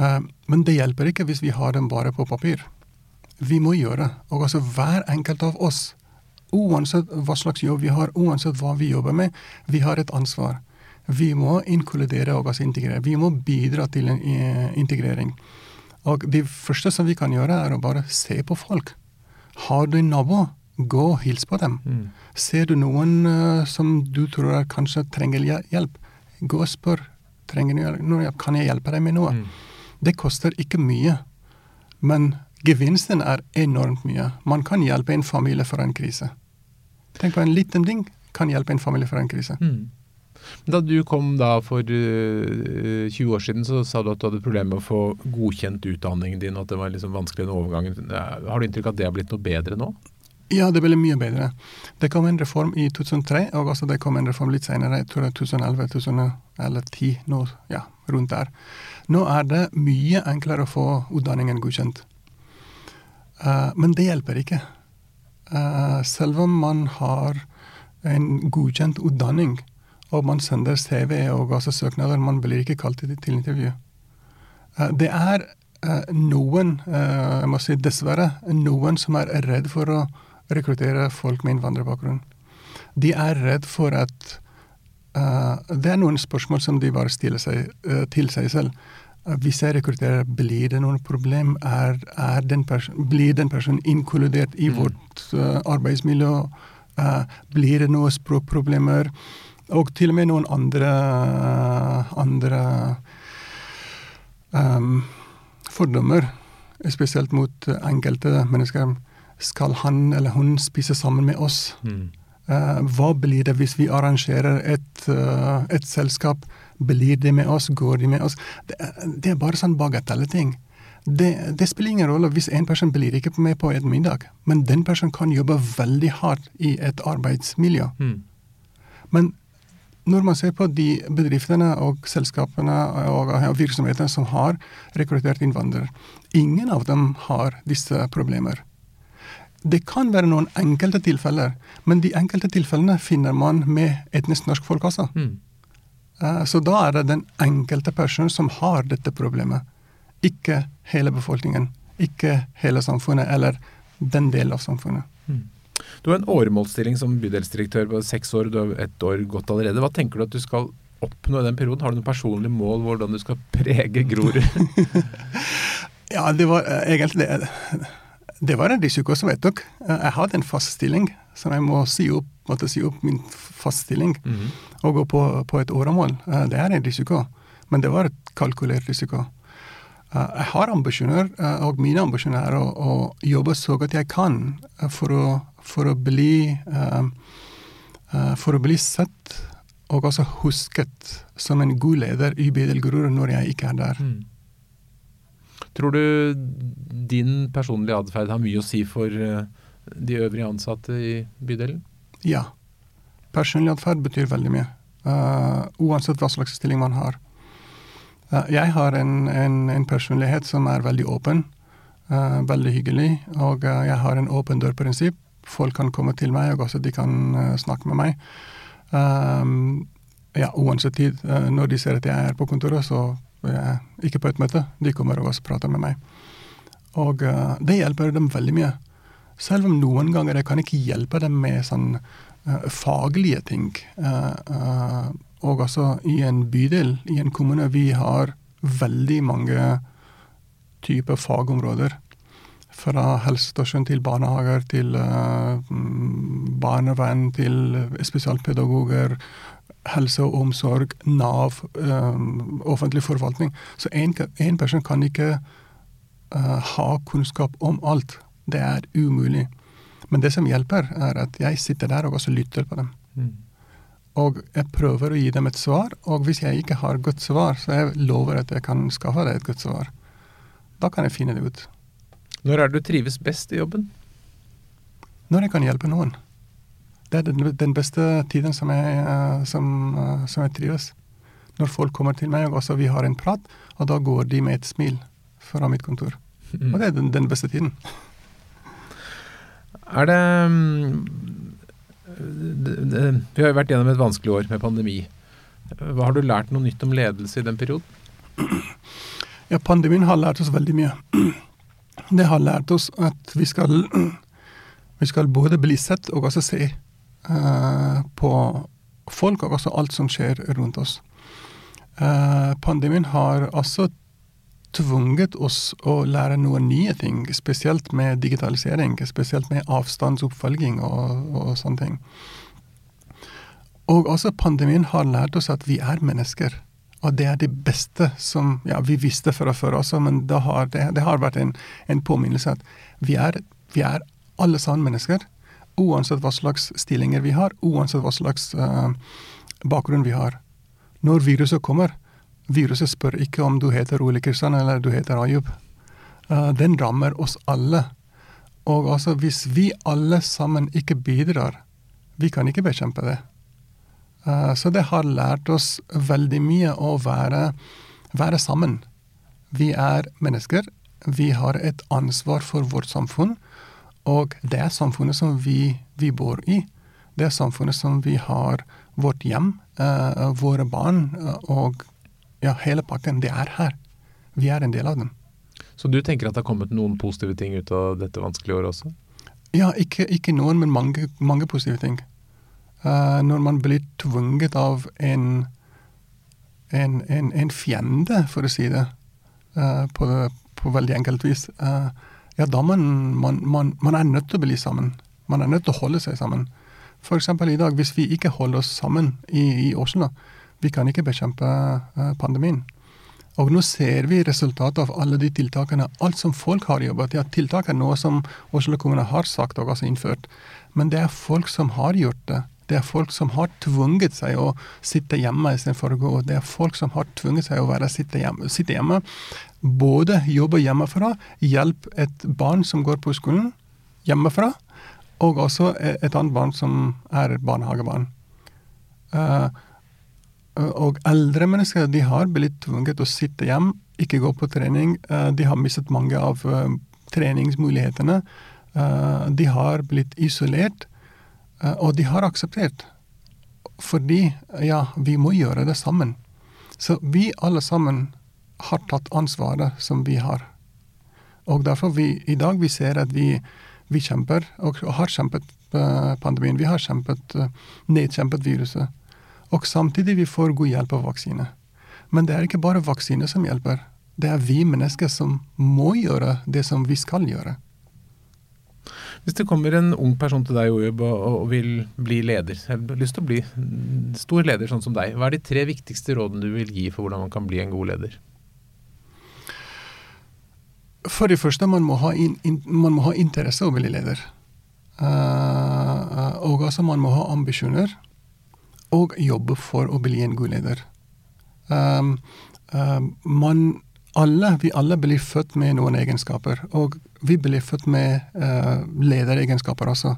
[0.00, 2.62] Uh, men det hjelper ikke hvis vi har dem bare på papir.
[3.42, 4.08] Vi må gjøre.
[4.30, 5.94] Og altså hver enkelt av oss,
[6.52, 9.34] uansett hva slags jobb vi har, uansett hva vi jobber med,
[9.66, 10.60] vi har et ansvar.
[11.06, 13.02] Vi må inkludere og altså integrere.
[13.02, 15.32] Vi må bidra til en eh, integrering.
[16.06, 18.94] Og det første som vi kan gjøre, er å bare se på folk.
[19.66, 21.80] Har du en nabo, gå og hils på dem.
[21.84, 22.04] Mm.
[22.34, 25.98] Ser du noen uh, som du tror kanskje trenger hjelp,
[26.40, 27.02] gå og spør.
[27.50, 28.38] Trenger du hjelp?
[28.40, 29.34] Kan jeg hjelpe deg med noe?
[29.36, 29.71] Mm.
[30.02, 31.20] Det koster ikke mye,
[32.00, 32.34] men
[32.66, 34.32] gevinsten er enormt mye.
[34.44, 36.32] Man kan hjelpe en familie fra en krise.
[37.18, 39.56] Tenk på en liten ting kan hjelpe en familie fra en krise.
[39.60, 39.90] Mm.
[40.66, 44.26] Da du kom da for uh, eh, 20 år siden, så sa du at du
[44.26, 47.54] hadde problemer med å få godkjent utdanningen din, og at det var liksom vanskelig den
[47.54, 48.10] overgangen.
[48.10, 49.92] Har du inntrykk av at det har blitt noe bedre nå?
[50.52, 51.52] Ja, det ble mye bedre.
[52.02, 55.08] Det kom en reform i 2003, og også det kom en reform litt senere, jeg
[55.12, 58.50] tror det er 2011 2010, nå, ja, rundt der.
[59.10, 62.04] Nå er det mye enklere å få utdanningen godkjent.
[63.42, 64.60] Uh, men det hjelper ikke.
[65.50, 67.42] Uh, selv om man har
[68.06, 69.58] en godkjent utdanning,
[70.12, 73.72] og man sender CV og også søknader, man blir ikke kalt til, intervju.
[74.78, 75.48] Uh, det er
[76.14, 79.96] noen, jeg må si dessverre, noen som er redd for å
[80.54, 82.20] rekruttere folk med innvandrerbakgrunn.
[82.94, 84.36] De er redd for at
[85.12, 88.72] Det er noen spørsmål som de bare stiller seg, uh, til seg selv.
[89.26, 91.56] Uh, hvis jeg rekrutterer, blir det noen problem?
[91.60, 92.64] Er, er den
[93.10, 94.76] blir den personen inkludert i mm.
[94.80, 95.26] vårt
[95.66, 96.34] arbeidsmiljø?
[97.54, 99.08] blir det noen språkproblemer?
[99.72, 100.90] Og til og med noen andre,
[102.20, 102.58] andre
[104.52, 105.00] um,
[105.72, 106.26] fordommer,
[106.92, 108.92] spesielt mot enkelte mennesker
[109.42, 111.74] skal han eller hun spise sammen med oss?
[111.82, 112.10] Mm.
[112.50, 116.46] Uh, hva blir det hvis vi arrangerer et, uh, et, selskap?
[116.82, 117.68] Blir de med oss?
[117.68, 118.34] Går de med oss?
[118.66, 118.78] Det,
[119.22, 120.56] det er bare sånn bagatelleting.
[121.06, 124.64] Det, det spiller ingen rolle hvis en person blir ikke med på et middag, men
[124.66, 127.88] den personen kan jobbe veldig hardt i et arbeidsmiljø.
[127.98, 128.20] Mm.
[129.10, 129.32] Men
[130.06, 132.74] når man ser på de bedriftene og selskapene
[133.10, 134.58] og virksomhetene som har
[134.98, 135.90] rekruttert innvandrere,
[136.34, 138.64] ingen av dem har disse problemer.
[139.62, 144.66] Det kan være noen enkelte tilfeller, men de enkelte tilfellene finner man med etnisk norsk
[144.66, 145.08] folk også.
[145.14, 145.36] Mm.
[146.22, 149.62] Uh, så da er det den enkelte personen som har dette problemet,
[150.22, 151.70] ikke hele befolkningen.
[152.02, 153.58] Ikke hele samfunnet, eller
[153.98, 155.06] den delen av samfunnet.
[155.26, 155.48] Mm.
[156.02, 159.82] Du har en åremålsstilling som bydelsdirektør på seks år, du har ett år gått allerede.
[159.82, 160.70] Hva tenker du at du skal
[161.02, 161.82] oppnå i den perioden?
[161.82, 164.42] Har du noen personlige mål hvordan du skal prege Grorud?
[166.16, 167.50] ja, det var uh, egentlig det
[168.42, 169.60] det var en risiko som jeg tok.
[169.86, 171.06] Jeg hadde en fast stilling,
[171.38, 174.48] så jeg må si opp, måtte si opp min fast stilling mm -hmm.
[174.82, 176.16] og gå på, på et åremål.
[176.26, 177.26] Eh, det er en risiko,
[177.68, 179.24] men det var et kalkulert risiko.
[180.14, 184.08] Eh, jeg har ambisjoner, eh, og mine ambisjoner er å, å jobbe så godt jeg
[184.08, 184.58] kan
[184.90, 186.58] for å, for å bli
[188.36, 189.42] for å bli sett
[189.88, 193.96] og også husket som en god leder i Bydel Grorud når jeg ikke er der.
[194.00, 194.24] Mm.
[195.72, 196.34] Tror du
[197.08, 199.44] din personlige atferd har mye å si for eh,
[199.96, 201.80] de øvrige ansatte i bydelen?
[202.26, 202.50] Ja.
[203.32, 204.68] Personlig atferd betyr veldig mye.
[205.02, 207.16] Uh, uansett hva slags stilling man har.
[208.30, 211.42] Uh, jeg har en, en, en, personlighet som er veldig åpen.
[212.12, 213.10] Uh, veldig hyggelig.
[213.40, 215.16] Og jeg har en åpen dør-prinsipp.
[215.48, 218.20] Folk kan komme til meg, og også de kan snakke med meg.
[220.38, 221.18] Ja, uansett tid.
[221.24, 224.64] når de ser at jeg er på kontoret, så ikke på et møte.
[224.82, 225.96] De kommer og prater med meg.
[227.00, 228.72] Og uh, det hjelper dem veldig mye.
[229.40, 233.70] Selv om noen ganger jeg kan ikke hjelpe dem med sånn uh, faglige ting.
[233.96, 235.10] Uh,
[235.42, 239.66] og også i en bydel, i en kommune, vi har veldig mange
[240.86, 241.96] typer fagområder.
[242.72, 244.94] Fra helsestasjon til barnehager, til
[246.62, 247.74] barnevern, til
[248.06, 249.18] spesialpedagoger
[249.88, 253.52] helse og omsorg, Nav, um, offentlig forvaltning.
[253.76, 258.18] Så én person kan ikke uh, ha kunnskap om alt.
[258.46, 259.48] Det er umulig.
[260.08, 262.92] Men det som hjelper, er at jeg sitter der og også lytter på dem.
[263.16, 263.32] Mm.
[264.20, 267.56] Og jeg prøver å gi dem et svar, og hvis jeg ikke har godt svar,
[267.56, 269.88] så jeg lover at jeg kan skaffe deg et godt svar.
[270.82, 271.62] Da kan jeg finne det ut.
[272.44, 273.88] Når er det du trives best i jobben?
[275.32, 276.12] Når jeg kan hjelpe noen.
[277.12, 279.66] Det er den, den beste tiden som jeg, eh, som,
[280.00, 280.92] eh, som jeg, trives.
[281.60, 283.40] Når folk kommer til meg, og også vi har en prat,
[283.76, 284.96] og da går de med et smil
[285.42, 286.16] fra mitt kontor.
[286.54, 286.72] Mm.
[286.72, 287.74] Og det er den, den, beste tiden.
[289.92, 290.20] Er det,
[292.16, 293.02] det, det
[293.36, 295.02] Vi har jo vært gjennom et vanskelig år med pandemi.
[295.76, 297.84] Hva Har du lært noe nytt om ledelse i den perioden?
[299.52, 300.92] Ja, pandemien har lært oss veldig mye.
[302.08, 303.82] Det har lært oss at vi skal,
[305.00, 306.70] vi skal både bli sett og også se
[307.28, 308.32] Eh, på
[309.10, 311.00] folk og også alt som skjer rundt oss.
[312.00, 313.90] Uh, pandemien har også
[314.72, 321.52] tvunget oss å lære noen nye ting, spesielt med digitalisering, spesielt med avstandsoppfølging og, og
[321.60, 321.98] sånne ting.
[323.92, 326.56] Og også pandemien har lært oss at vi er mennesker.
[327.02, 330.72] Og det er det beste som ja, vi visste fra før også, men det har,
[330.72, 331.52] det, det har vært en,
[331.92, 332.64] en, påminnelse at
[333.04, 333.42] vi er,
[333.74, 334.00] vi er
[334.40, 335.26] alle sammen mennesker
[335.80, 338.92] uansett hva slags stillinger vi har, uansett hva slags uh,
[339.64, 340.38] bakgrunn vi har.
[341.00, 341.94] Når viruset kommer,
[342.46, 345.48] viruset spør ikke om du heter Ole Kristian eller du heter Ayub.
[346.28, 347.84] Uh, den rammer oss alle.
[348.68, 351.62] Og altså, hvis vi alle sammen ikke bidrar,
[352.16, 353.18] vi kan ikke bekjempe det.
[354.26, 357.50] Uh, så det har lært oss veldig mye å være,
[358.14, 358.82] være sammen.
[359.50, 360.68] Vi er mennesker.
[361.06, 363.34] Vi har et ansvar for vårt samfunn.
[364.08, 366.62] Og det er samfunnet som vi, vi bor i.
[367.14, 371.84] Det er samfunnet som vi har vårt hjem, uh, våre barn uh, og
[372.42, 373.20] ja, hele pakken.
[373.22, 373.76] Det er her.
[374.34, 375.12] Vi er en del av den.
[375.76, 378.72] Så du tenker at det har kommet noen positive ting ut av dette vanskelige året
[378.72, 378.92] også?
[379.52, 381.98] Ja, ikke, ikke noen, men mange, mange positive ting.
[382.82, 385.44] Uh, når man blir tvunget av en,
[386.72, 388.86] en, en, en fiende, for å si det
[389.58, 390.08] uh, på,
[390.58, 391.92] på, veldig enkelt vis, uh,
[392.38, 392.82] ja, da man,
[393.14, 394.92] man, man, man, er nødt til å bli sammen.
[395.28, 396.46] Man er nødt til å holde seg sammen.
[397.02, 397.28] F.eks.
[397.28, 400.08] i dag, hvis vi ikke holder oss sammen i, i Oslo,
[400.62, 401.48] vi kan ikke bekjempe
[402.20, 402.62] pandemien.
[403.40, 405.88] Og nå ser vi resultatet av alle de tiltakene.
[406.04, 407.16] Alt som folk har jobbet.
[407.16, 408.20] Ja, tiltak er noe som
[408.52, 410.28] Oslo kommune har sagt og også innført.
[410.76, 412.42] Men det er folk som har gjort det.
[412.72, 416.12] Det er folk som har tvunget seg å sitte hjemme istedenfor å gå.
[416.24, 418.48] Det er folk som har tvunget seg å være sitte hjemme.
[418.52, 419.02] Sitte hjemme.
[419.60, 421.12] Både jobbe hjemmefra,
[421.44, 423.52] hjelpe et barn som går på skolen
[424.08, 424.48] hjemmefra,
[425.22, 428.08] og også et annet barn som er barnehagebarn.
[429.12, 429.52] Uh,
[430.56, 433.70] og eldre mennesker de har blitt tvunget å sitte hjem,
[434.02, 434.96] ikke gå på trening.
[435.36, 436.42] De har mistet mange av
[437.14, 438.18] treningsmulighetene.
[439.32, 440.88] De har blitt isolert,
[441.78, 442.86] og de har akseptert.
[443.82, 446.16] Fordi, ja, vi må gjøre det sammen.
[446.78, 448.08] Så vi alle sammen
[448.70, 450.44] har tatt ansvaret som vi har.
[451.50, 453.36] Og derfor vi i dag vi ser at vi,
[453.90, 455.46] vi kjemper, og har kjempet
[456.22, 456.58] pandemien.
[456.58, 457.34] Vi har kjempet,
[457.86, 458.88] nedkjempet viruset.
[459.50, 461.48] Og samtidig vi får god hjelp av vaksine.
[462.10, 463.80] Men det er ikke bare vaksine som hjelper.
[464.16, 467.56] Det er vi mennesker som må gjøre det som vi skal gjøre.
[469.22, 473.14] Hvis det kommer en ung person til deg Ojub, og vil bli leder, har lyst
[473.14, 473.38] til å bli
[474.18, 477.06] stor leder sånn som deg, hva er de tre viktigste rådene du vil gi for
[477.06, 478.16] hvordan man kan bli en god leder?
[481.06, 484.18] For det første, man må ha, in, in, man må ha interesse å bli leder.
[485.02, 487.90] Uh, og altså man må ha ambisjoner
[488.92, 490.82] og jobbe for å bli en god leder.
[491.70, 492.16] Um,
[492.74, 493.82] uh, man,
[494.18, 499.88] alle, vi alle blir født med noen egenskaper, og vi blir født med uh, lederegenskaper
[499.92, 500.16] også.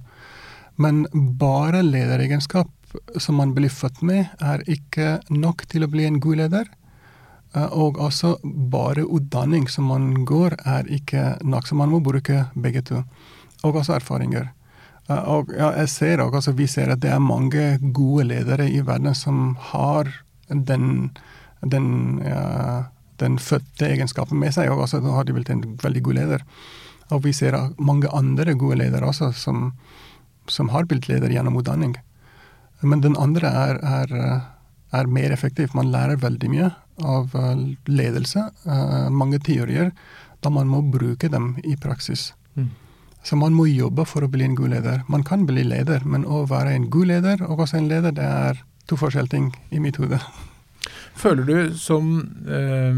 [0.81, 2.71] Men bare lederegenskap
[3.19, 6.73] som man blir født med, er ikke nok til å bli en god leder.
[7.55, 8.37] Uh, og også
[8.73, 11.69] bare utdanning som man går, er ikke nok.
[11.69, 13.05] Så man må bruke begge to.
[13.63, 14.51] Og også erfaringer.
[15.09, 18.81] Og ja, jeg ser også, altså, Vi ser at det er mange gode ledere i
[18.81, 20.09] verden som har
[20.49, 21.11] den,
[21.61, 22.85] den, ja,
[23.23, 24.71] den fødte egenskapen med seg.
[24.73, 26.45] og altså, Nå har de blitt en veldig god leder.
[27.13, 29.73] Og vi ser mange andre gode ledere også som,
[30.49, 31.97] som har blitt leder gjennom utdanning.
[32.83, 34.15] Men den andre er, er,
[34.93, 35.73] er, mer effektiv.
[35.75, 36.71] Man lærer veldig mye
[37.05, 37.35] av
[37.87, 38.49] ledelse.
[39.11, 39.93] mange teorier
[40.45, 42.33] da man må bruke dem i praksis.
[42.55, 42.71] Mm.
[43.25, 45.05] Så man må jobbe for å bli en god leder.
[45.09, 48.25] Man kan bli leder, men å være en god leder og også en leder, det
[48.25, 50.21] er to forskjellige ting i mitt hode.
[51.15, 52.17] Føler du som
[52.51, 52.97] eh,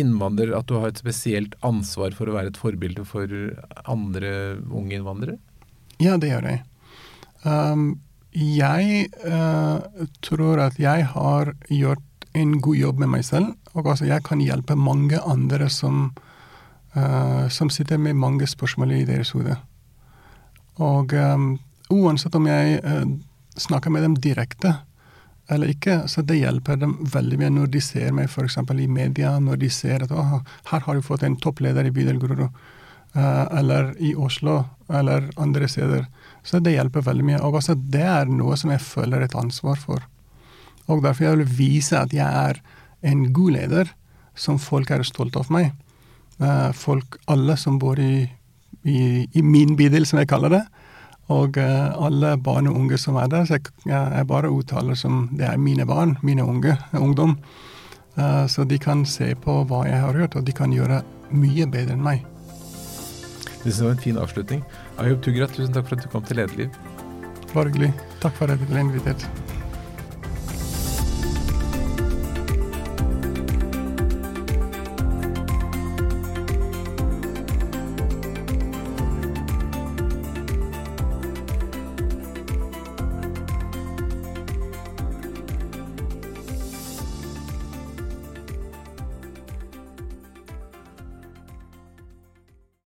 [0.00, 3.30] innvandrer at du har et spesielt ansvar for å være et forbilde for
[3.84, 4.32] andre
[4.70, 5.36] unge innvandrere?
[6.02, 6.64] Ja, det gjør jeg.
[7.44, 8.00] Um,
[8.34, 9.78] jeg uh,
[10.24, 14.42] tror at jeg har gjort en god jobb med meg selv, og altså jeg kan
[14.42, 16.08] hjelpe mange andre som
[16.96, 19.54] uh, som sitter med mange spørsmål i deres hode.
[20.82, 21.52] Og um,
[21.94, 23.06] uansett om jeg uh,
[23.60, 24.74] snakker med dem direkte
[25.52, 28.56] eller ikke, så det hjelper dem veldig mye når de ser meg f.eks.
[28.72, 30.38] i media, når de ser at oh,
[30.70, 32.48] her har du fått en toppleder i bydel Grorud,
[33.16, 36.06] uh, eller i Oslo, eller andre steder.
[36.44, 37.42] Så det hjelper veldig mye.
[37.44, 40.04] Og også det er noe som jeg føler et ansvar for.
[40.88, 42.60] Og derfor jeg vil vise at jeg er
[43.04, 43.92] en god leder,
[44.34, 45.70] som folk er stolte av meg.
[46.42, 48.24] Eh, folk, alle som bor i,
[48.82, 50.64] i, i min bydel, som jeg kaller det.
[51.32, 53.46] Og uh, alle barn og unge som er der.
[53.48, 57.38] Så jeg, jeg bare uttaler som det er mine barn, mine unge, ungdom.
[58.18, 61.02] Uh, så de kan se på hva jeg har hørt, og de kan gjøre
[61.34, 62.26] mye bedre enn meg.
[63.64, 64.60] Det var en fin avslutning.
[65.00, 66.76] Ayub Tugrat, tusen takk for at du kom til Lederliv.
[67.54, 67.94] Bare hyggelig.
[68.20, 69.43] Takk for at du ble invitert.